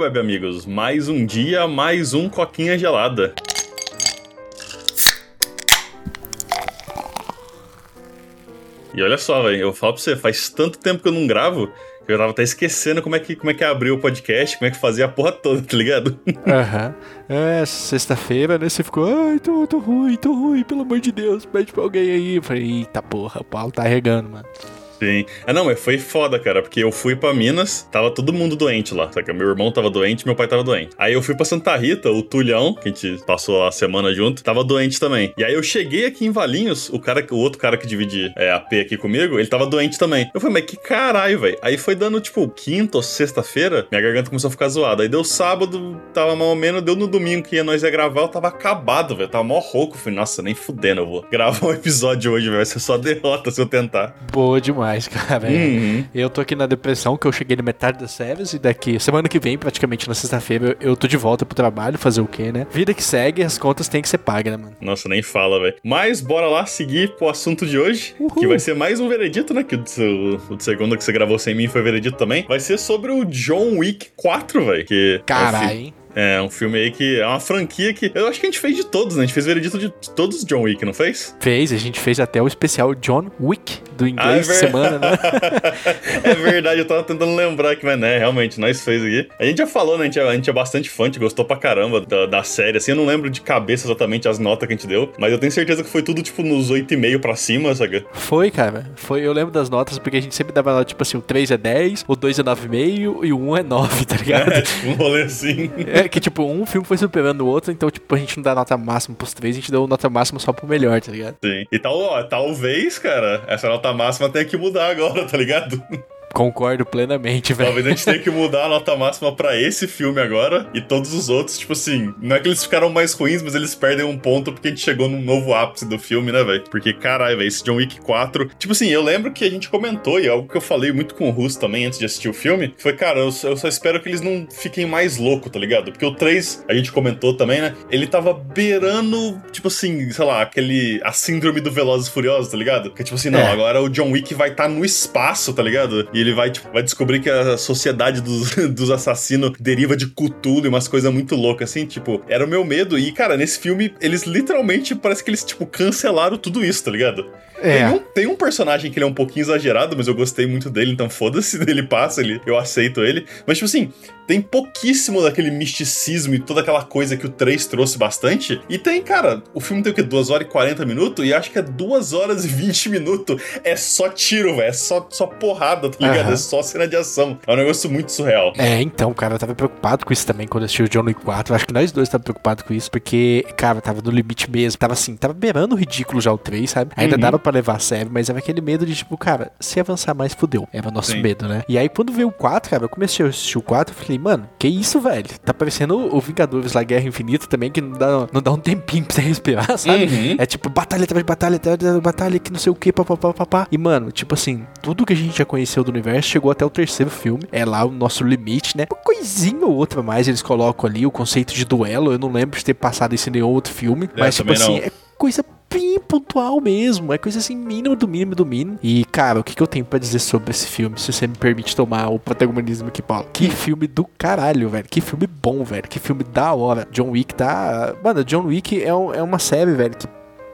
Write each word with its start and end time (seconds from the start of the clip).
web 0.00 0.18
amigos. 0.18 0.66
Mais 0.66 1.08
um 1.08 1.24
dia, 1.24 1.68
mais 1.68 2.14
um 2.14 2.28
coquinha 2.28 2.78
gelada. 2.78 3.34
E 8.92 9.02
olha 9.02 9.16
só, 9.18 9.42
velho, 9.42 9.56
eu 9.56 9.72
falo 9.72 9.94
pra 9.94 10.02
você, 10.02 10.16
faz 10.16 10.48
tanto 10.48 10.78
tempo 10.78 11.02
que 11.02 11.08
eu 11.08 11.12
não 11.12 11.26
gravo 11.26 11.72
eu 12.12 12.18
tava 12.18 12.30
até 12.30 12.42
esquecendo 12.42 13.02
como 13.02 13.14
é 13.14 13.20
que, 13.20 13.36
como 13.36 13.50
é 13.50 13.54
que 13.54 13.64
abriu 13.64 13.94
o 13.94 13.98
podcast, 13.98 14.58
como 14.58 14.68
é 14.68 14.70
que 14.70 14.78
fazia 14.78 15.04
a 15.04 15.08
porra 15.08 15.32
toda, 15.32 15.62
tá 15.62 15.76
ligado? 15.76 16.18
Aham. 16.46 16.94
Uhum. 17.28 17.36
É, 17.36 17.64
sexta-feira, 17.64 18.58
né? 18.58 18.68
Você 18.68 18.82
ficou, 18.82 19.06
ai, 19.06 19.38
tô, 19.38 19.66
tô 19.66 19.78
ruim, 19.78 20.16
tô 20.16 20.32
ruim, 20.32 20.64
pelo 20.64 20.82
amor 20.82 20.98
de 21.00 21.12
Deus, 21.12 21.46
pede 21.46 21.72
pra 21.72 21.82
alguém 21.82 22.10
aí. 22.10 22.36
Eu 22.36 22.42
falei, 22.42 22.80
eita 22.80 23.00
porra, 23.00 23.40
o 23.40 23.44
Paulo 23.44 23.70
tá 23.70 23.84
regando, 23.84 24.28
mano. 24.28 24.46
Sim. 25.00 25.24
Ah, 25.46 25.52
não, 25.52 25.64
mas 25.64 25.80
foi 25.80 25.98
foda, 25.98 26.38
cara, 26.38 26.62
porque 26.62 26.80
eu 26.84 26.92
fui 26.92 27.16
pra 27.16 27.32
Minas, 27.32 27.88
tava 27.90 28.10
todo 28.10 28.32
mundo 28.32 28.54
doente 28.54 28.94
lá. 28.94 29.10
Sabe? 29.10 29.32
Meu 29.32 29.48
irmão 29.48 29.72
tava 29.72 29.88
doente, 29.88 30.26
meu 30.26 30.36
pai 30.36 30.46
tava 30.46 30.62
doente. 30.62 30.90
Aí 30.98 31.14
eu 31.14 31.22
fui 31.22 31.34
pra 31.34 31.44
Santa 31.44 31.74
Rita, 31.76 32.10
o 32.10 32.22
Tulhão, 32.22 32.74
que 32.74 32.88
a 32.88 32.92
gente 32.92 33.24
passou 33.24 33.66
a 33.66 33.72
semana 33.72 34.12
junto, 34.12 34.44
tava 34.44 34.62
doente 34.62 35.00
também. 35.00 35.32
E 35.38 35.44
aí 35.44 35.54
eu 35.54 35.62
cheguei 35.62 36.04
aqui 36.04 36.26
em 36.26 36.30
Valinhos, 36.30 36.90
o 36.90 36.98
cara, 36.98 37.26
o 37.30 37.36
outro 37.36 37.58
cara 37.58 37.76
que 37.76 37.86
divide 37.86 38.32
é, 38.36 38.52
AP 38.52 38.72
aqui 38.74 38.96
comigo, 38.96 39.38
ele 39.38 39.48
tava 39.48 39.66
doente 39.66 39.98
também. 39.98 40.30
Eu 40.34 40.40
falei, 40.40 40.54
mas 40.60 40.70
que 40.70 40.76
caralho, 40.76 41.40
velho. 41.40 41.58
Aí 41.62 41.78
foi 41.78 41.94
dando, 41.94 42.20
tipo, 42.20 42.48
quinta 42.48 42.98
ou 42.98 43.02
sexta-feira, 43.02 43.86
minha 43.90 44.02
garganta 44.02 44.28
começou 44.28 44.48
a 44.48 44.50
ficar 44.50 44.68
zoada. 44.68 45.02
Aí 45.02 45.08
deu 45.08 45.24
sábado, 45.24 46.00
tava 46.12 46.36
mais 46.36 46.50
ou 46.50 46.56
menos, 46.56 46.82
deu 46.82 46.96
no 46.96 47.06
domingo 47.06 47.48
que 47.48 47.56
ia 47.56 47.64
nós 47.64 47.82
ia 47.82 47.90
gravar, 47.90 48.22
eu 48.22 48.28
tava 48.28 48.48
acabado, 48.48 49.16
velho. 49.16 49.28
Tava 49.28 49.44
mó 49.44 49.58
rouco. 49.58 49.96
Falei, 49.96 50.18
nossa, 50.18 50.42
nem 50.42 50.54
fudendo, 50.54 51.02
eu 51.02 51.06
vou 51.06 51.24
gravar 51.30 51.66
um 51.66 51.72
episódio 51.72 52.32
hoje, 52.32 52.50
vai 52.50 52.64
ser 52.64 52.80
só 52.80 52.96
derrota 52.96 53.50
se 53.50 53.60
eu 53.60 53.66
tentar. 53.66 54.14
Boa 54.32 54.60
demais, 54.60 54.89
cara. 55.08 55.48
Hum. 55.48 55.54
Uhum. 55.54 56.04
Eu 56.14 56.30
tô 56.30 56.40
aqui 56.40 56.54
na 56.54 56.66
depressão, 56.66 57.16
que 57.16 57.26
eu 57.26 57.32
cheguei 57.32 57.56
na 57.56 57.62
metade 57.62 57.98
das 57.98 58.16
férias, 58.16 58.52
e 58.52 58.58
daqui, 58.58 58.98
semana 58.98 59.28
que 59.28 59.38
vem, 59.38 59.56
praticamente 59.56 60.08
na 60.08 60.14
sexta-feira, 60.14 60.76
eu, 60.80 60.90
eu 60.90 60.96
tô 60.96 61.06
de 61.06 61.16
volta 61.16 61.44
pro 61.44 61.54
trabalho, 61.54 61.98
fazer 61.98 62.20
o 62.20 62.26
quê, 62.26 62.52
né? 62.52 62.66
Vida 62.72 62.92
que 62.94 63.02
segue, 63.02 63.42
as 63.42 63.58
contas 63.58 63.88
têm 63.88 64.02
que 64.02 64.08
ser 64.08 64.18
pagas, 64.18 64.52
né, 64.52 64.62
mano? 64.62 64.76
Nossa, 64.80 65.08
nem 65.08 65.22
fala, 65.22 65.60
velho. 65.60 65.74
Mas 65.84 66.20
bora 66.20 66.46
lá 66.46 66.66
seguir 66.66 67.16
pro 67.16 67.28
assunto 67.28 67.66
de 67.66 67.78
hoje, 67.78 68.14
Uhul. 68.18 68.30
que 68.30 68.46
vai 68.46 68.58
ser 68.58 68.74
mais 68.74 69.00
um 69.00 69.08
veredito, 69.08 69.54
né? 69.54 69.62
Que 69.62 69.76
o, 69.76 69.80
o, 69.80 70.54
o 70.54 70.60
segundo 70.60 70.96
que 70.96 71.04
você 71.04 71.12
gravou 71.12 71.38
sem 71.38 71.54
mim 71.54 71.68
foi 71.68 71.82
veredito 71.82 72.16
também. 72.16 72.44
Vai 72.46 72.60
ser 72.60 72.78
sobre 72.78 73.12
o 73.12 73.24
John 73.24 73.78
Wick 73.78 74.08
4, 74.16 74.64
velho. 74.64 74.84
Que 74.84 75.20
Caralho, 75.26 75.70
hein? 75.70 75.94
É, 76.14 76.40
um 76.42 76.50
filme 76.50 76.78
aí 76.78 76.90
que 76.90 77.20
é 77.20 77.26
uma 77.26 77.40
franquia 77.40 77.92
que 77.92 78.10
eu 78.14 78.26
acho 78.26 78.40
que 78.40 78.46
a 78.46 78.50
gente 78.50 78.58
fez 78.58 78.76
de 78.76 78.84
todos, 78.84 79.16
né? 79.16 79.22
A 79.22 79.26
gente 79.26 79.34
fez 79.34 79.46
veredito 79.46 79.78
de 79.78 79.90
todos 80.14 80.38
os 80.38 80.44
John 80.44 80.62
Wick, 80.62 80.84
não 80.84 80.94
fez? 80.94 81.36
Fez, 81.40 81.72
a 81.72 81.76
gente 81.76 82.00
fez 82.00 82.18
até 82.18 82.42
o 82.42 82.46
especial 82.46 82.94
John 82.94 83.30
Wick 83.40 83.78
do 83.96 84.08
inglês 84.08 84.48
ah, 84.48 84.52
é 84.52 84.56
semana, 84.56 84.98
né? 84.98 85.18
é 86.24 86.34
verdade, 86.34 86.80
eu 86.80 86.86
tava 86.86 87.02
tentando 87.02 87.34
lembrar 87.34 87.76
que, 87.76 87.84
mas 87.84 87.98
né, 87.98 88.18
realmente, 88.18 88.58
nós 88.58 88.82
fez 88.82 89.02
aqui. 89.02 89.28
A 89.38 89.44
gente 89.44 89.58
já 89.58 89.66
falou, 89.66 89.96
né? 89.98 90.04
A 90.04 90.06
gente 90.06 90.18
é, 90.18 90.22
a 90.22 90.34
gente 90.34 90.50
é 90.50 90.52
bastante 90.52 90.90
fã, 90.90 91.04
a 91.04 91.06
gente 91.06 91.18
gostou 91.18 91.44
pra 91.44 91.56
caramba 91.56 92.00
da, 92.00 92.26
da, 92.26 92.42
série, 92.42 92.78
assim, 92.78 92.92
eu 92.92 92.96
não 92.96 93.06
lembro 93.06 93.30
de 93.30 93.40
cabeça 93.40 93.86
exatamente 93.86 94.26
as 94.28 94.38
notas 94.38 94.66
que 94.66 94.74
a 94.74 94.76
gente 94.76 94.86
deu, 94.86 95.12
mas 95.18 95.32
eu 95.32 95.38
tenho 95.38 95.52
certeza 95.52 95.82
que 95.82 95.90
foi 95.90 96.02
tudo, 96.02 96.22
tipo, 96.22 96.42
nos 96.42 96.70
8,5 96.70 97.20
pra 97.20 97.36
cima, 97.36 97.74
sabe? 97.74 98.04
Foi, 98.12 98.50
cara. 98.50 98.90
Foi, 98.96 99.20
eu 99.20 99.32
lembro 99.32 99.52
das 99.52 99.68
notas, 99.68 99.98
porque 99.98 100.16
a 100.16 100.22
gente 100.22 100.34
sempre 100.34 100.52
dava, 100.52 100.84
tipo 100.84 101.02
assim, 101.02 101.18
o 101.18 101.22
3 101.22 101.50
é 101.50 101.58
10, 101.58 102.04
o 102.08 102.16
2 102.16 102.38
é 102.38 102.42
9,5 102.42 103.24
e 103.24 103.32
o 103.32 103.38
1 103.38 103.56
é 103.58 103.62
9, 103.62 104.04
tá 104.06 104.16
ligado? 104.16 104.52
É, 104.52 104.62
um 104.86 104.94
rolê 104.94 105.22
assim. 105.22 105.70
É, 105.86 105.99
que, 106.08 106.20
tipo, 106.20 106.44
um 106.44 106.64
filme 106.66 106.86
foi 106.86 106.96
superando 106.96 107.42
o 107.42 107.46
outro, 107.46 107.72
então, 107.72 107.90
tipo, 107.90 108.14
a 108.14 108.18
gente 108.18 108.36
não 108.36 108.42
dá 108.42 108.54
nota 108.54 108.76
máxima 108.76 109.16
pros 109.16 109.34
três, 109.34 109.56
a 109.56 109.60
gente 109.60 109.70
deu 109.70 109.86
nota 109.86 110.08
máxima 110.08 110.38
só 110.38 110.52
pro 110.52 110.66
melhor, 110.66 111.00
tá 111.00 111.12
ligado? 111.12 111.36
Sim. 111.44 111.64
E 111.70 111.78
tal, 111.78 111.98
ó, 111.98 112.22
talvez, 112.22 112.98
cara, 112.98 113.42
essa 113.46 113.68
nota 113.68 113.92
máxima 113.92 114.28
tenha 114.28 114.44
que 114.44 114.56
mudar 114.56 114.90
agora, 114.90 115.26
tá 115.26 115.36
ligado? 115.36 115.82
Concordo 116.32 116.86
plenamente, 116.86 117.52
velho. 117.52 117.68
Talvez 117.68 117.86
a 117.86 117.90
gente 117.90 118.04
tenha 118.04 118.18
que 118.18 118.30
mudar 118.30 118.64
a 118.64 118.68
nota 118.68 118.96
máxima 118.96 119.34
para 119.34 119.60
esse 119.60 119.86
filme 119.86 120.20
agora 120.20 120.68
e 120.72 120.80
todos 120.80 121.12
os 121.12 121.28
outros, 121.28 121.58
tipo 121.58 121.72
assim, 121.72 122.14
não 122.20 122.36
é 122.36 122.40
que 122.40 122.48
eles 122.48 122.62
ficaram 122.62 122.88
mais 122.88 123.12
ruins, 123.12 123.42
mas 123.42 123.54
eles 123.54 123.74
perdem 123.74 124.04
um 124.06 124.16
ponto 124.16 124.52
porque 124.52 124.68
a 124.68 124.70
gente 124.70 124.82
chegou 124.82 125.08
num 125.08 125.20
novo 125.20 125.54
ápice 125.54 125.88
do 125.88 125.98
filme, 125.98 126.30
né, 126.30 126.42
velho? 126.44 126.64
Porque, 126.70 126.92
caralho, 126.92 127.36
velho, 127.36 127.48
esse 127.48 127.64
John 127.64 127.76
Wick 127.76 128.00
4. 128.00 128.50
Tipo 128.58 128.72
assim, 128.72 128.88
eu 128.88 129.02
lembro 129.02 129.32
que 129.32 129.44
a 129.44 129.50
gente 129.50 129.68
comentou, 129.68 130.20
e 130.20 130.26
é 130.26 130.30
algo 130.30 130.48
que 130.48 130.56
eu 130.56 130.60
falei 130.60 130.92
muito 130.92 131.14
com 131.14 131.28
o 131.28 131.30
Russo 131.32 131.58
também 131.58 131.86
antes 131.86 131.98
de 131.98 132.04
assistir 132.04 132.28
o 132.28 132.34
filme, 132.34 132.74
foi, 132.78 132.92
cara, 132.92 133.18
eu, 133.18 133.30
eu 133.44 133.56
só 133.56 133.68
espero 133.68 134.00
que 134.00 134.08
eles 134.08 134.20
não 134.20 134.46
fiquem 134.50 134.86
mais 134.86 135.16
loucos, 135.16 135.50
tá 135.50 135.58
ligado? 135.58 135.90
Porque 135.90 136.06
o 136.06 136.14
3, 136.14 136.64
a 136.68 136.74
gente 136.74 136.92
comentou 136.92 137.34
também, 137.34 137.60
né? 137.60 137.74
Ele 137.90 138.06
tava 138.06 138.32
beirando, 138.32 139.40
tipo 139.50 139.68
assim, 139.68 140.10
sei 140.10 140.24
lá, 140.24 140.42
aquele. 140.42 141.00
a 141.02 141.12
síndrome 141.12 141.60
do 141.60 141.70
Velozes 141.70 142.08
Furiosos, 142.08 142.50
tá 142.50 142.56
ligado? 142.56 142.90
Que 142.90 143.02
tipo 143.02 143.16
assim, 143.16 143.30
não, 143.30 143.40
é. 143.40 143.50
agora 143.50 143.80
o 143.80 143.88
John 143.88 144.10
Wick 144.10 144.34
vai 144.34 144.50
estar 144.50 144.64
tá 144.64 144.68
no 144.68 144.84
espaço, 144.84 145.52
tá 145.52 145.62
ligado? 145.62 146.08
E 146.12 146.19
ele 146.20 146.34
vai, 146.34 146.50
tipo, 146.50 146.70
vai 146.72 146.82
descobrir 146.82 147.20
que 147.20 147.30
a 147.30 147.56
sociedade 147.56 148.20
dos, 148.20 148.54
dos 148.70 148.90
assassinos 148.90 149.52
deriva 149.58 149.96
de 149.96 150.06
Cthulhu 150.06 150.64
e 150.64 150.68
umas 150.68 150.88
coisas 150.88 151.12
muito 151.12 151.34
loucas, 151.36 151.70
assim, 151.70 151.86
tipo, 151.86 152.22
era 152.28 152.44
o 152.44 152.48
meu 152.48 152.64
medo. 152.64 152.98
E, 152.98 153.12
cara, 153.12 153.36
nesse 153.36 153.58
filme, 153.58 153.94
eles 154.00 154.24
literalmente 154.24 154.94
parece 154.94 155.22
que 155.22 155.30
eles, 155.30 155.44
tipo, 155.44 155.66
cancelaram 155.66 156.36
tudo 156.36 156.64
isso, 156.64 156.84
tá 156.84 156.90
ligado? 156.90 157.26
É. 157.62 157.78
Tem, 157.78 157.86
um, 157.86 157.98
tem 157.98 158.26
um 158.26 158.36
personagem 158.36 158.90
que 158.90 158.98
ele 158.98 159.04
é 159.04 159.08
um 159.08 159.14
pouquinho 159.14 159.44
exagerado, 159.44 159.96
mas 159.96 160.08
eu 160.08 160.14
gostei 160.14 160.46
muito 160.46 160.70
dele, 160.70 160.92
então 160.92 161.10
foda-se, 161.10 161.60
ele 161.68 161.82
passa, 161.82 162.20
ele, 162.20 162.40
eu 162.46 162.56
aceito 162.56 163.02
ele. 163.02 163.26
Mas, 163.46 163.58
tipo 163.58 163.66
assim, 163.66 163.92
tem 164.26 164.40
pouquíssimo 164.40 165.20
daquele 165.22 165.50
misticismo 165.50 166.34
e 166.34 166.38
toda 166.38 166.60
aquela 166.60 166.84
coisa 166.84 167.16
que 167.16 167.26
o 167.26 167.28
3 167.28 167.66
trouxe 167.66 167.98
bastante. 167.98 168.60
E 168.68 168.78
tem, 168.78 169.02
cara, 169.02 169.42
o 169.52 169.60
filme 169.60 169.82
tem 169.82 169.92
o 169.92 169.94
quê? 169.94 170.02
2 170.02 170.30
horas 170.30 170.46
e 170.46 170.50
40 170.50 170.86
minutos? 170.86 171.26
E 171.26 171.34
acho 171.34 171.50
que 171.50 171.58
é 171.58 171.62
2 171.62 172.12
horas 172.12 172.44
e 172.44 172.48
20 172.48 172.88
minutos. 172.90 173.42
É 173.64 173.74
só 173.74 174.08
tiro, 174.08 174.56
velho. 174.56 174.68
É 174.68 174.72
só, 174.72 175.06
só 175.10 175.26
porrada, 175.26 175.90
tá 175.90 175.96
ligado? 175.98 176.09
Uhum. 176.10 176.32
É 176.32 176.36
só 176.36 176.62
cena 176.62 176.86
de 176.86 176.96
ação. 176.96 177.38
É 177.46 177.52
um 177.52 177.56
negócio 177.56 177.90
muito 177.90 178.12
surreal. 178.12 178.52
É, 178.56 178.80
então, 178.80 179.12
cara, 179.12 179.34
eu 179.34 179.38
tava 179.38 179.54
preocupado 179.54 180.04
com 180.04 180.12
isso 180.12 180.26
também 180.26 180.46
quando 180.46 180.62
eu 180.62 180.66
assisti 180.66 180.82
o 180.82 180.88
John 180.88 181.04
Wick 181.04 181.20
4. 181.22 181.54
Acho 181.54 181.66
que 181.66 181.74
nós 181.74 181.92
dois 181.92 182.08
tava 182.08 182.22
preocupados 182.22 182.64
com 182.64 182.72
isso, 182.72 182.90
porque, 182.90 183.44
cara, 183.56 183.80
tava 183.80 184.00
no 184.02 184.10
limite 184.10 184.50
mesmo. 184.50 184.78
Tava 184.78 184.92
assim, 184.92 185.16
tava 185.16 185.34
beirando 185.34 185.74
o 185.74 185.78
ridículo 185.78 186.20
já 186.20 186.32
o 186.32 186.38
3, 186.38 186.70
sabe? 186.70 186.92
Ainda 186.96 187.16
uhum. 187.16 187.20
dava 187.20 187.38
pra 187.38 187.52
levar 187.52 187.76
a 187.76 187.78
sério, 187.78 188.10
mas 188.12 188.28
era 188.28 188.38
aquele 188.38 188.60
medo 188.60 188.86
de, 188.86 188.94
tipo, 188.94 189.16
cara, 189.16 189.52
se 189.60 189.80
avançar 189.80 190.14
mais, 190.14 190.34
fudeu. 190.34 190.68
Era 190.72 190.88
o 190.88 190.92
nosso 190.92 191.12
Sim. 191.12 191.22
medo, 191.22 191.48
né? 191.48 191.62
E 191.68 191.78
aí, 191.78 191.88
quando 191.88 192.12
veio 192.12 192.28
o 192.28 192.32
4, 192.32 192.70
cara, 192.70 192.84
eu 192.84 192.88
comecei 192.88 193.24
a 193.24 193.28
assistir 193.28 193.58
o 193.58 193.62
4, 193.62 193.94
eu 193.94 194.02
falei, 194.02 194.18
mano, 194.18 194.48
que 194.58 194.68
isso, 194.68 195.00
velho? 195.00 195.26
Tá 195.44 195.52
parecendo 195.52 196.14
o 196.14 196.20
Vingadores 196.20 196.72
lá, 196.72 196.82
Guerra 196.82 197.06
Infinita 197.06 197.46
também, 197.46 197.70
que 197.70 197.80
não 197.80 197.92
dá, 197.92 198.28
não 198.32 198.42
dá 198.42 198.52
um 198.52 198.58
tempinho 198.58 199.04
pra 199.04 199.14
você 199.14 199.20
respirar, 199.20 199.66
sabe? 199.78 200.04
Uhum. 200.04 200.36
É 200.38 200.46
tipo, 200.46 200.68
batalha 200.68 201.04
atrás 201.04 201.22
de 201.22 201.26
batalha, 201.26 201.56
atrás 201.56 201.78
de 201.78 202.00
batalha, 202.00 202.38
que 202.38 202.52
não 202.52 202.58
sei 202.58 202.72
o 202.72 202.74
que, 202.74 202.92
papapá, 202.92 203.32
papá. 203.32 203.66
E, 203.70 203.78
mano, 203.78 204.10
tipo 204.10 204.34
assim, 204.34 204.66
tudo 204.82 205.04
que 205.04 205.12
a 205.12 205.16
gente 205.16 205.36
já 205.36 205.44
conheceu 205.44 205.84
do 205.84 205.92
universo 206.00 206.28
chegou 206.28 206.50
até 206.50 206.64
o 206.64 206.70
terceiro 206.70 207.10
filme. 207.10 207.44
É 207.52 207.64
lá 207.64 207.84
o 207.84 207.90
nosso 207.90 208.24
limite, 208.24 208.76
né? 208.76 208.86
Uma 208.90 209.02
coisinha 209.02 209.64
ou 209.66 209.74
outra 209.74 210.02
mais 210.02 210.28
eles 210.28 210.42
colocam 210.42 210.88
ali, 210.88 211.06
o 211.06 211.10
conceito 211.10 211.54
de 211.54 211.64
duelo. 211.64 212.12
Eu 212.12 212.18
não 212.18 212.32
lembro 212.32 212.58
de 212.58 212.64
ter 212.64 212.74
passado 212.74 213.14
isso 213.14 213.28
em 213.28 213.32
nenhum 213.32 213.48
outro 213.48 213.72
filme. 213.72 214.08
É, 214.16 214.20
mas, 214.20 214.36
tipo 214.36 214.52
assim, 214.52 214.80
não. 214.80 214.86
é 214.86 214.90
coisa 215.16 215.44
bem 215.72 215.98
pontual 216.00 216.60
mesmo. 216.60 217.12
É 217.12 217.18
coisa 217.18 217.38
assim, 217.38 217.56
mínimo 217.56 217.94
do 217.94 218.08
mínimo 218.08 218.34
do 218.34 218.44
mínimo. 218.44 218.78
E, 218.82 219.04
cara, 219.06 219.40
o 219.40 219.44
que, 219.44 219.54
que 219.54 219.62
eu 219.62 219.66
tenho 219.66 219.84
para 219.84 219.98
dizer 219.98 220.18
sobre 220.18 220.50
esse 220.50 220.66
filme? 220.66 220.98
Se 220.98 221.12
você 221.12 221.26
me 221.26 221.36
permite 221.36 221.76
tomar 221.76 222.08
o 222.08 222.18
protagonismo 222.18 222.88
aqui, 222.88 223.00
Paulo. 223.00 223.28
Que 223.32 223.50
filme 223.50 223.86
do 223.86 224.04
caralho, 224.18 224.68
velho. 224.68 224.86
Que 224.88 225.00
filme 225.00 225.26
bom, 225.26 225.62
velho. 225.62 225.88
Que 225.88 225.98
filme 225.98 226.24
da 226.24 226.52
hora. 226.52 226.88
John 226.90 227.10
Wick 227.10 227.34
tá. 227.34 227.94
Mano, 228.02 228.24
John 228.24 228.46
Wick 228.46 228.82
é, 228.82 228.94
um, 228.94 229.14
é 229.14 229.22
uma 229.22 229.38
série, 229.38 229.72
velho, 229.72 229.94
que 229.96 230.06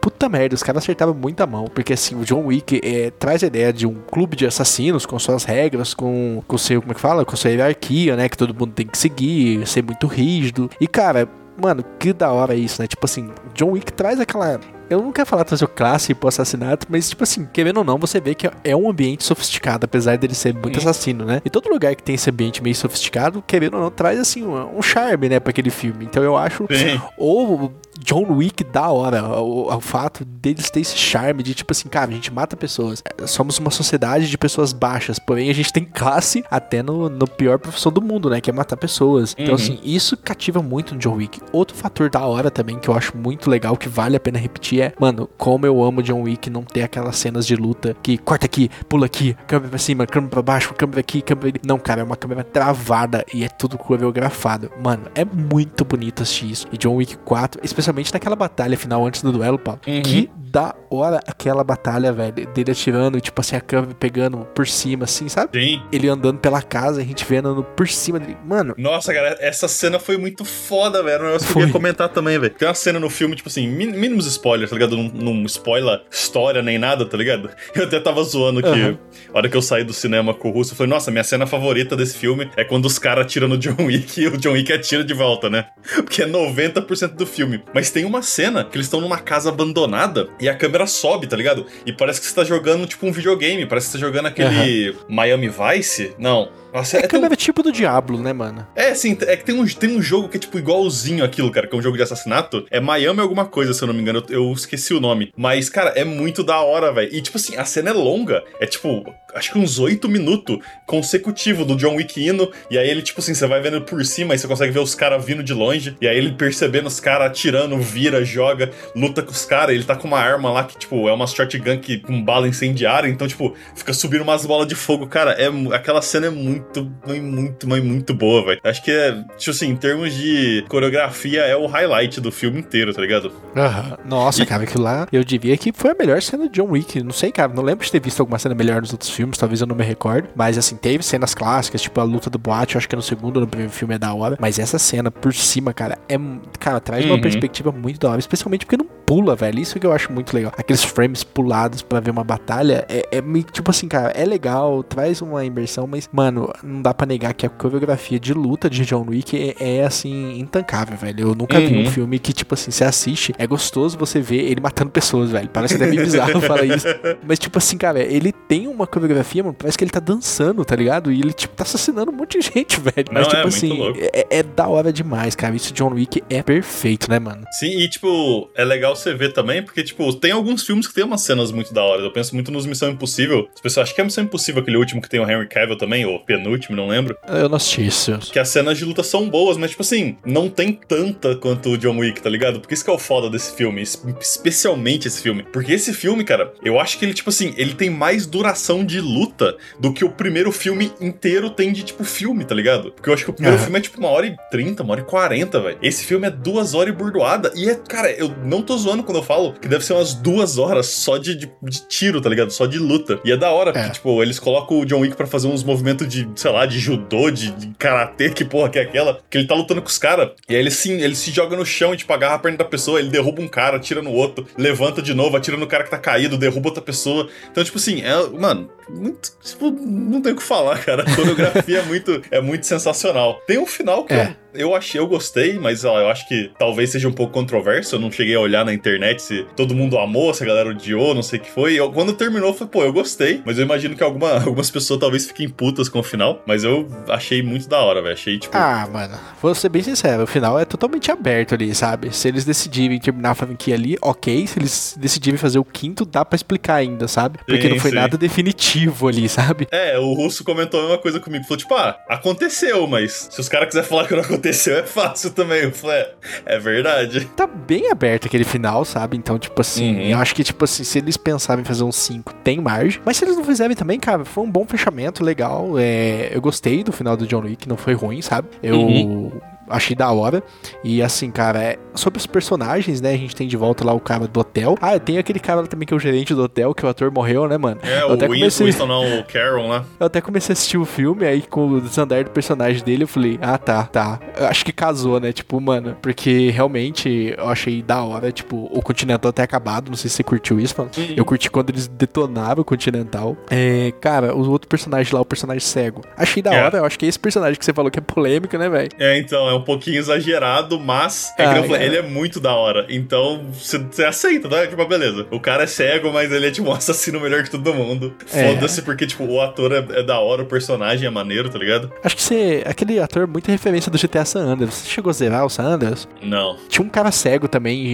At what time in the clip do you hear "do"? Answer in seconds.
37.91-38.03, 59.23-59.33, 79.85-79.93, 87.09-87.27, 97.63-97.73, 111.65-111.77, 132.21-132.31, 142.31-142.39, 199.81-199.93, 276.83-276.93, 277.17-277.27, 284.27-284.41, 286.35-286.43, 292.25-292.31, 323.91-323.99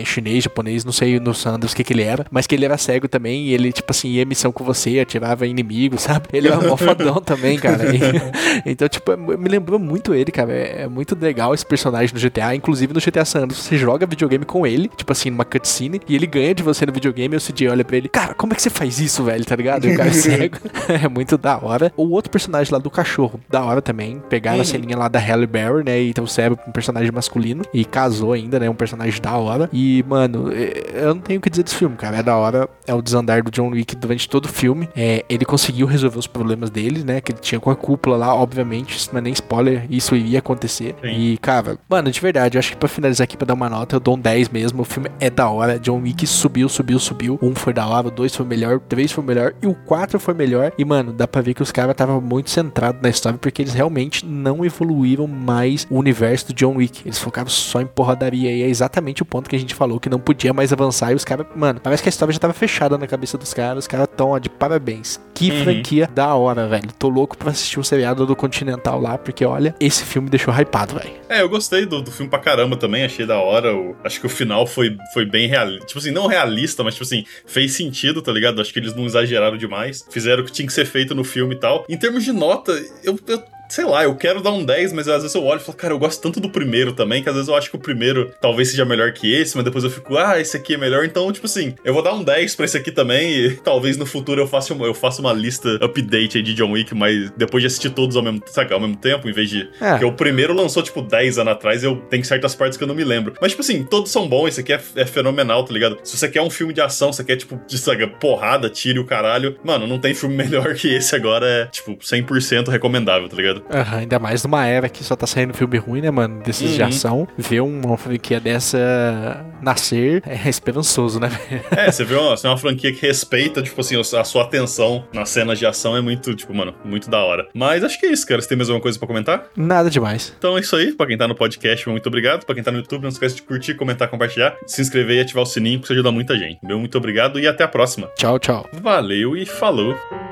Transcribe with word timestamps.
em- 0.00 0.04
chinês, 0.04 0.44
japonês, 0.44 0.84
não 0.84 0.92
sei 0.92 1.18
no 1.20 1.34
San 1.34 1.52
Andreas 1.54 1.72
o 1.72 1.76
que, 1.76 1.84
que 1.84 1.92
ele 1.92 2.02
era, 2.02 2.26
mas 2.30 2.46
que 2.46 2.54
ele 2.54 2.64
era 2.64 2.76
cego 2.78 3.08
também 3.08 3.46
e 3.46 3.54
ele, 3.54 3.72
tipo 3.72 3.90
assim, 3.90 4.08
ia 4.10 4.24
missão 4.24 4.50
com 4.52 4.64
você, 4.64 5.00
atirava 5.00 5.46
inimigo, 5.46 5.98
sabe? 5.98 6.26
Ele 6.32 6.48
era 6.48 6.60
mó 6.60 6.76
fodão 6.78 7.16
também, 7.20 7.58
cara. 7.58 7.84
E- 7.94 8.70
então, 8.70 8.88
tipo, 8.88 9.16
me 9.16 9.48
lembrou 9.48 9.78
muito 9.78 10.14
ele, 10.14 10.30
cara. 10.30 10.52
É, 10.52 10.82
é 10.82 10.88
muito 10.98 11.16
legal 11.20 11.54
esse 11.54 11.64
personagem 11.64 12.12
no 12.12 12.20
GTA. 12.20 12.54
Inclusive 12.54 12.92
no 12.92 13.00
GTA 13.00 13.24
San 13.24 13.44
Andreas, 13.44 13.62
você 13.62 13.78
joga 13.78 14.04
videogame 14.04 14.44
com 14.44 14.66
ele, 14.66 14.90
tipo 14.96 15.12
assim, 15.12 15.30
numa 15.30 15.44
cutscene, 15.44 16.00
e 16.08 16.14
ele 16.16 16.26
ganha 16.26 16.54
de 16.54 16.62
você 16.62 16.84
no 16.84 16.92
videogame 16.92 17.34
e 17.34 17.38
o 17.38 17.40
CJ 17.40 17.68
olha 17.68 17.84
pra 17.84 17.96
ele, 17.96 18.08
cara, 18.08 18.34
como 18.34 18.52
é 18.52 18.56
que 18.56 18.62
você 18.62 18.70
faz 18.70 18.98
isso, 18.98 19.22
velho, 19.22 19.44
tá 19.44 19.54
ligado? 19.54 19.86
E 19.86 19.94
o 19.94 19.96
cara 19.96 20.08
é 20.08 20.12
cego. 20.12 20.58
é 20.88 21.08
muito 21.08 21.36
da 21.36 21.58
hora. 21.58 21.92
O 21.96 22.08
outro 22.10 22.30
personagem 22.30 22.72
lá 22.72 22.78
do 22.78 22.90
cachorro, 22.90 23.40
da 23.48 23.62
hora 23.62 23.82
também. 23.82 24.20
Pegaram 24.28 24.60
a 24.60 24.64
ceninha 24.64 24.96
lá 24.96 25.08
da 25.08 25.18
Halle 25.18 25.46
Berry, 25.46 25.84
né? 25.84 26.00
E 26.00 26.12
trouxeram 26.12 26.58
um 26.66 26.72
personagem 26.72 27.10
masculino. 27.12 27.64
E 27.72 27.84
casou 27.84 28.32
ainda, 28.32 28.58
né? 28.58 28.68
Um 28.68 28.74
personagem 28.74 29.20
da 29.20 29.36
hora. 29.36 29.68
E, 29.72 30.04
mano, 30.08 30.50
eu 30.52 31.14
não 31.14 31.20
tenho 31.20 31.38
o 31.38 31.42
que 31.42 31.50
dizer 31.50 31.62
desse 31.62 31.76
filme, 31.76 31.96
cara. 31.96 32.18
É 32.18 32.22
da 32.22 32.36
hora. 32.36 32.68
É 32.86 32.94
o 32.94 33.02
desandar 33.02 33.42
do 33.42 33.50
John 33.50 33.68
Wick 33.70 33.94
durante 33.96 34.28
todo 34.28 34.46
o 34.46 34.48
filme. 34.48 34.88
É, 34.96 35.24
ele 35.28 35.44
conseguiu 35.44 35.86
resolver 35.86 36.18
os 36.18 36.26
problemas 36.26 36.70
dele, 36.70 37.04
né? 37.04 37.20
Que 37.20 37.32
ele 37.32 37.40
tinha 37.40 37.60
com 37.60 37.70
a 37.70 37.76
cúpula 37.76 38.16
lá, 38.16 38.34
obviamente. 38.34 38.96
Isso 38.96 39.10
não 39.12 39.18
é 39.18 39.22
nem 39.22 39.32
spoiler. 39.32 39.86
Isso 39.90 40.16
iria 40.16 40.38
acontecer. 40.38 40.87
Sim. 41.00 41.08
E, 41.08 41.38
cara, 41.38 41.78
mano, 41.88 42.10
de 42.10 42.20
verdade, 42.20 42.56
eu 42.56 42.60
acho 42.60 42.70
que 42.72 42.76
pra 42.76 42.88
finalizar 42.88 43.24
aqui, 43.24 43.36
pra 43.36 43.46
dar 43.46 43.54
uma 43.54 43.68
nota, 43.68 43.96
eu 43.96 44.00
dou 44.00 44.16
um 44.16 44.18
10 44.18 44.48
mesmo. 44.48 44.82
O 44.82 44.84
filme 44.84 45.10
é 45.20 45.30
da 45.30 45.48
hora. 45.48 45.78
John 45.78 46.00
Wick 46.02 46.26
subiu, 46.26 46.68
subiu, 46.68 46.98
subiu. 46.98 47.38
Um 47.42 47.54
foi 47.54 47.72
da 47.72 47.86
hora, 47.86 48.08
o 48.08 48.10
dois 48.10 48.34
foi 48.34 48.46
melhor, 48.46 48.76
o 48.76 48.80
três 48.80 49.10
foi 49.12 49.24
melhor 49.24 49.54
e 49.62 49.66
o 49.66 49.74
quatro 49.74 50.18
foi 50.18 50.34
melhor. 50.34 50.72
E, 50.78 50.84
mano, 50.84 51.12
dá 51.12 51.26
pra 51.26 51.40
ver 51.42 51.54
que 51.54 51.62
os 51.62 51.70
caras 51.72 51.92
estavam 51.92 52.20
muito 52.20 52.50
centrados 52.50 53.00
na 53.02 53.08
história 53.08 53.38
porque 53.38 53.62
eles 53.62 53.74
realmente 53.74 54.24
não 54.26 54.64
evoluíram 54.64 55.26
mais 55.26 55.86
o 55.90 55.96
universo 55.98 56.48
do 56.48 56.54
John 56.54 56.76
Wick. 56.76 57.02
Eles 57.06 57.18
focaram 57.18 57.48
só 57.48 57.80
em 57.80 57.86
porradaria. 57.86 58.50
E 58.52 58.62
é 58.62 58.68
exatamente 58.68 59.22
o 59.22 59.24
ponto 59.26 59.48
que 59.48 59.56
a 59.56 59.58
gente 59.58 59.74
falou, 59.74 59.98
que 60.00 60.08
não 60.08 60.18
podia 60.18 60.52
mais 60.52 60.72
avançar. 60.72 61.12
E 61.12 61.14
os 61.14 61.24
caras, 61.24 61.46
mano, 61.56 61.80
parece 61.82 62.02
que 62.02 62.08
a 62.08 62.10
história 62.10 62.32
já 62.32 62.38
tava 62.38 62.52
fechada 62.52 62.96
na 62.98 63.06
cabeça 63.06 63.36
dos 63.38 63.52
caras. 63.54 63.84
Os 63.84 63.88
caras 63.88 64.08
tão, 64.16 64.30
ó, 64.30 64.38
de 64.38 64.48
parabéns. 64.48 65.20
Que 65.34 65.50
Uhum. 65.50 65.64
franquia 65.64 66.08
da 66.14 66.34
hora, 66.34 66.66
velho. 66.68 66.88
Tô 66.98 67.08
louco 67.08 67.36
pra 67.36 67.50
assistir 67.50 67.78
o 67.78 67.84
seriado 67.84 68.26
do 68.26 68.34
Continental 68.36 69.00
lá, 69.00 69.16
porque 69.16 69.44
olha, 69.44 69.74
esse 69.80 70.04
filme 70.04 70.26
me 70.26 70.30
deixou 70.30 70.52
hypado, 70.54 70.77
velho. 70.86 71.10
É, 71.28 71.40
eu 71.42 71.48
gostei 71.48 71.84
do, 71.86 72.00
do 72.02 72.10
filme 72.10 72.28
pra 72.30 72.38
caramba 72.38 72.76
também, 72.76 73.04
achei 73.04 73.24
da 73.26 73.38
hora. 73.38 73.74
o- 73.74 73.96
acho 74.04 74.20
que 74.20 74.26
o 74.26 74.30
final 74.30 74.66
foi, 74.66 74.96
foi 75.12 75.24
bem 75.24 75.46
realista. 75.48 75.86
Tipo 75.86 75.98
assim, 75.98 76.10
não 76.10 76.26
realista, 76.26 76.82
mas 76.84 76.94
tipo 76.94 77.04
assim, 77.04 77.24
fez 77.46 77.72
sentido, 77.72 78.20
tá 78.22 78.32
ligado? 78.32 78.60
Acho 78.60 78.72
que 78.72 78.78
eles 78.78 78.94
não 78.94 79.04
exageraram 79.06 79.56
demais. 79.56 80.04
Fizeram 80.10 80.42
o 80.42 80.46
que 80.46 80.52
tinha 80.52 80.66
que 80.66 80.72
ser 80.72 80.84
feito 80.86 81.14
no 81.14 81.24
filme 81.24 81.54
e 81.54 81.58
tal. 81.58 81.84
Em 81.88 81.96
termos 81.96 82.24
de 82.24 82.32
nota, 82.32 82.72
eu. 83.04 83.18
eu 83.26 83.42
Sei 83.68 83.84
lá, 83.84 84.04
eu 84.04 84.14
quero 84.16 84.40
dar 84.40 84.50
um 84.50 84.64
10, 84.64 84.92
mas 84.94 85.08
às 85.08 85.22
vezes 85.22 85.34
eu 85.34 85.44
olho 85.44 85.60
e 85.60 85.64
falo, 85.64 85.76
cara, 85.76 85.92
eu 85.92 85.98
gosto 85.98 86.20
tanto 86.22 86.40
do 86.40 86.48
primeiro 86.48 86.92
também, 86.92 87.22
que 87.22 87.28
às 87.28 87.34
vezes 87.34 87.48
eu 87.48 87.54
acho 87.54 87.70
que 87.70 87.76
o 87.76 87.78
primeiro 87.78 88.32
talvez 88.40 88.70
seja 88.70 88.84
melhor 88.84 89.12
que 89.12 89.32
esse, 89.32 89.54
mas 89.56 89.64
depois 89.64 89.84
eu 89.84 89.90
fico, 89.90 90.16
ah, 90.16 90.40
esse 90.40 90.56
aqui 90.56 90.74
é 90.74 90.78
melhor. 90.78 91.04
Então, 91.04 91.30
tipo 91.30 91.46
assim, 91.46 91.74
eu 91.84 91.92
vou 91.92 92.02
dar 92.02 92.14
um 92.14 92.24
10 92.24 92.54
pra 92.54 92.64
esse 92.64 92.76
aqui 92.76 92.90
também, 92.90 93.30
e 93.30 93.50
talvez 93.56 93.96
no 93.96 94.06
futuro 94.06 94.40
eu 94.40 94.46
faça 94.46 94.72
uma, 94.72 94.86
eu 94.86 94.94
faça 94.94 95.20
uma 95.20 95.32
lista 95.32 95.76
update 95.82 96.38
aí 96.38 96.42
de 96.42 96.54
John 96.54 96.72
Wick, 96.72 96.94
mas 96.94 97.30
depois 97.36 97.62
de 97.62 97.66
assistir 97.66 97.90
todos 97.90 98.16
ao 98.16 98.22
mesmo, 98.22 98.42
sabe, 98.46 98.72
ao 98.72 98.80
mesmo 98.80 98.96
tempo, 98.96 99.28
em 99.28 99.32
vez 99.32 99.50
de. 99.50 99.68
É. 99.80 99.90
Porque 99.90 100.04
o 100.04 100.12
primeiro 100.12 100.54
lançou, 100.54 100.82
tipo, 100.82 101.02
10 101.02 101.38
anos 101.38 101.52
atrás, 101.52 101.84
eu 101.84 101.96
tenho 102.08 102.24
certas 102.24 102.54
partes 102.54 102.78
que 102.78 102.84
eu 102.84 102.88
não 102.88 102.94
me 102.94 103.04
lembro. 103.04 103.34
Mas, 103.40 103.52
tipo 103.52 103.60
assim, 103.60 103.84
todos 103.84 104.10
são 104.10 104.26
bons, 104.26 104.48
esse 104.48 104.60
aqui 104.60 104.72
é, 104.72 104.80
é 104.96 105.04
fenomenal, 105.04 105.62
tá 105.64 105.72
ligado? 105.72 105.98
Se 106.02 106.16
você 106.16 106.28
quer 106.28 106.40
um 106.40 106.50
filme 106.50 106.72
de 106.72 106.80
ação, 106.80 107.12
você 107.12 107.22
quer, 107.22 107.36
tipo, 107.36 107.60
de 107.66 107.76
sabe, 107.76 108.06
porrada, 108.06 108.70
tiro 108.70 108.98
e 108.98 109.00
o 109.00 109.04
caralho, 109.04 109.58
mano, 109.62 109.86
não 109.86 109.98
tem 109.98 110.14
filme 110.14 110.34
melhor 110.48 110.74
que 110.74 110.94
esse 110.94 111.14
agora, 111.14 111.46
é, 111.46 111.66
tipo, 111.66 111.96
100% 111.96 112.68
recomendável, 112.68 113.28
tá 113.28 113.36
ligado? 113.36 113.57
Aham, 113.70 113.98
ainda 113.98 114.18
mais 114.18 114.42
numa 114.44 114.66
era 114.66 114.88
que 114.88 115.02
só 115.04 115.14
tá 115.16 115.26
saindo 115.26 115.54
filme 115.54 115.78
ruim, 115.78 116.00
né, 116.00 116.10
mano? 116.10 116.42
Desses 116.42 116.72
de 116.74 116.82
Uhum. 116.82 116.88
ação. 116.88 117.28
Ver 117.36 117.60
uma 117.60 117.96
franquia 117.96 118.40
dessa 118.40 119.44
nascer 119.62 120.22
é 120.26 120.48
esperançoso, 120.48 121.18
né? 121.20 121.28
velho? 121.28 121.64
É, 121.70 121.90
você 121.90 122.04
vê 122.04 122.14
uma, 122.14 122.36
você 122.36 122.42
vê 122.42 122.48
uma 122.48 122.58
franquia 122.58 122.92
que 122.92 123.06
respeita, 123.06 123.62
tipo 123.62 123.80
assim, 123.80 123.98
a 123.98 124.24
sua 124.24 124.42
atenção 124.42 125.04
nas 125.12 125.28
cenas 125.30 125.58
de 125.58 125.66
ação 125.66 125.96
é 125.96 126.00
muito, 126.00 126.34
tipo, 126.34 126.54
mano, 126.54 126.74
muito 126.84 127.10
da 127.10 127.18
hora. 127.22 127.46
Mas 127.54 127.82
acho 127.84 127.98
que 127.98 128.06
é 128.06 128.12
isso, 128.12 128.26
cara. 128.26 128.40
Você 128.40 128.48
tem 128.48 128.56
mais 128.56 128.68
alguma 128.68 128.82
coisa 128.82 128.98
pra 128.98 129.06
comentar? 129.08 129.44
Nada 129.56 129.90
demais. 129.90 130.34
Então 130.38 130.56
é 130.56 130.60
isso 130.60 130.74
aí. 130.76 130.92
Pra 130.92 131.06
quem 131.06 131.16
tá 131.18 131.26
no 131.28 131.34
podcast, 131.34 131.88
muito 131.88 132.06
obrigado. 132.06 132.44
Pra 132.44 132.54
quem 132.54 132.62
tá 132.64 132.70
no 132.70 132.78
YouTube, 132.78 133.02
não 133.02 133.08
esquece 133.08 133.36
de 133.36 133.42
curtir, 133.42 133.74
comentar, 133.74 134.08
compartilhar, 134.08 134.56
se 134.66 134.80
inscrever 134.80 135.16
e 135.16 135.20
ativar 135.20 135.42
o 135.42 135.46
sininho, 135.46 135.78
que 135.78 135.84
isso 135.84 135.92
ajuda 135.92 136.10
muita 136.12 136.36
gente. 136.38 136.58
Meu 136.62 136.78
muito 136.78 136.96
obrigado 136.98 137.38
e 137.40 137.46
até 137.46 137.64
a 137.64 137.68
próxima. 137.68 138.08
Tchau, 138.16 138.38
tchau. 138.38 138.68
Valeu 138.82 139.36
e 139.36 139.44
falou! 139.46 140.27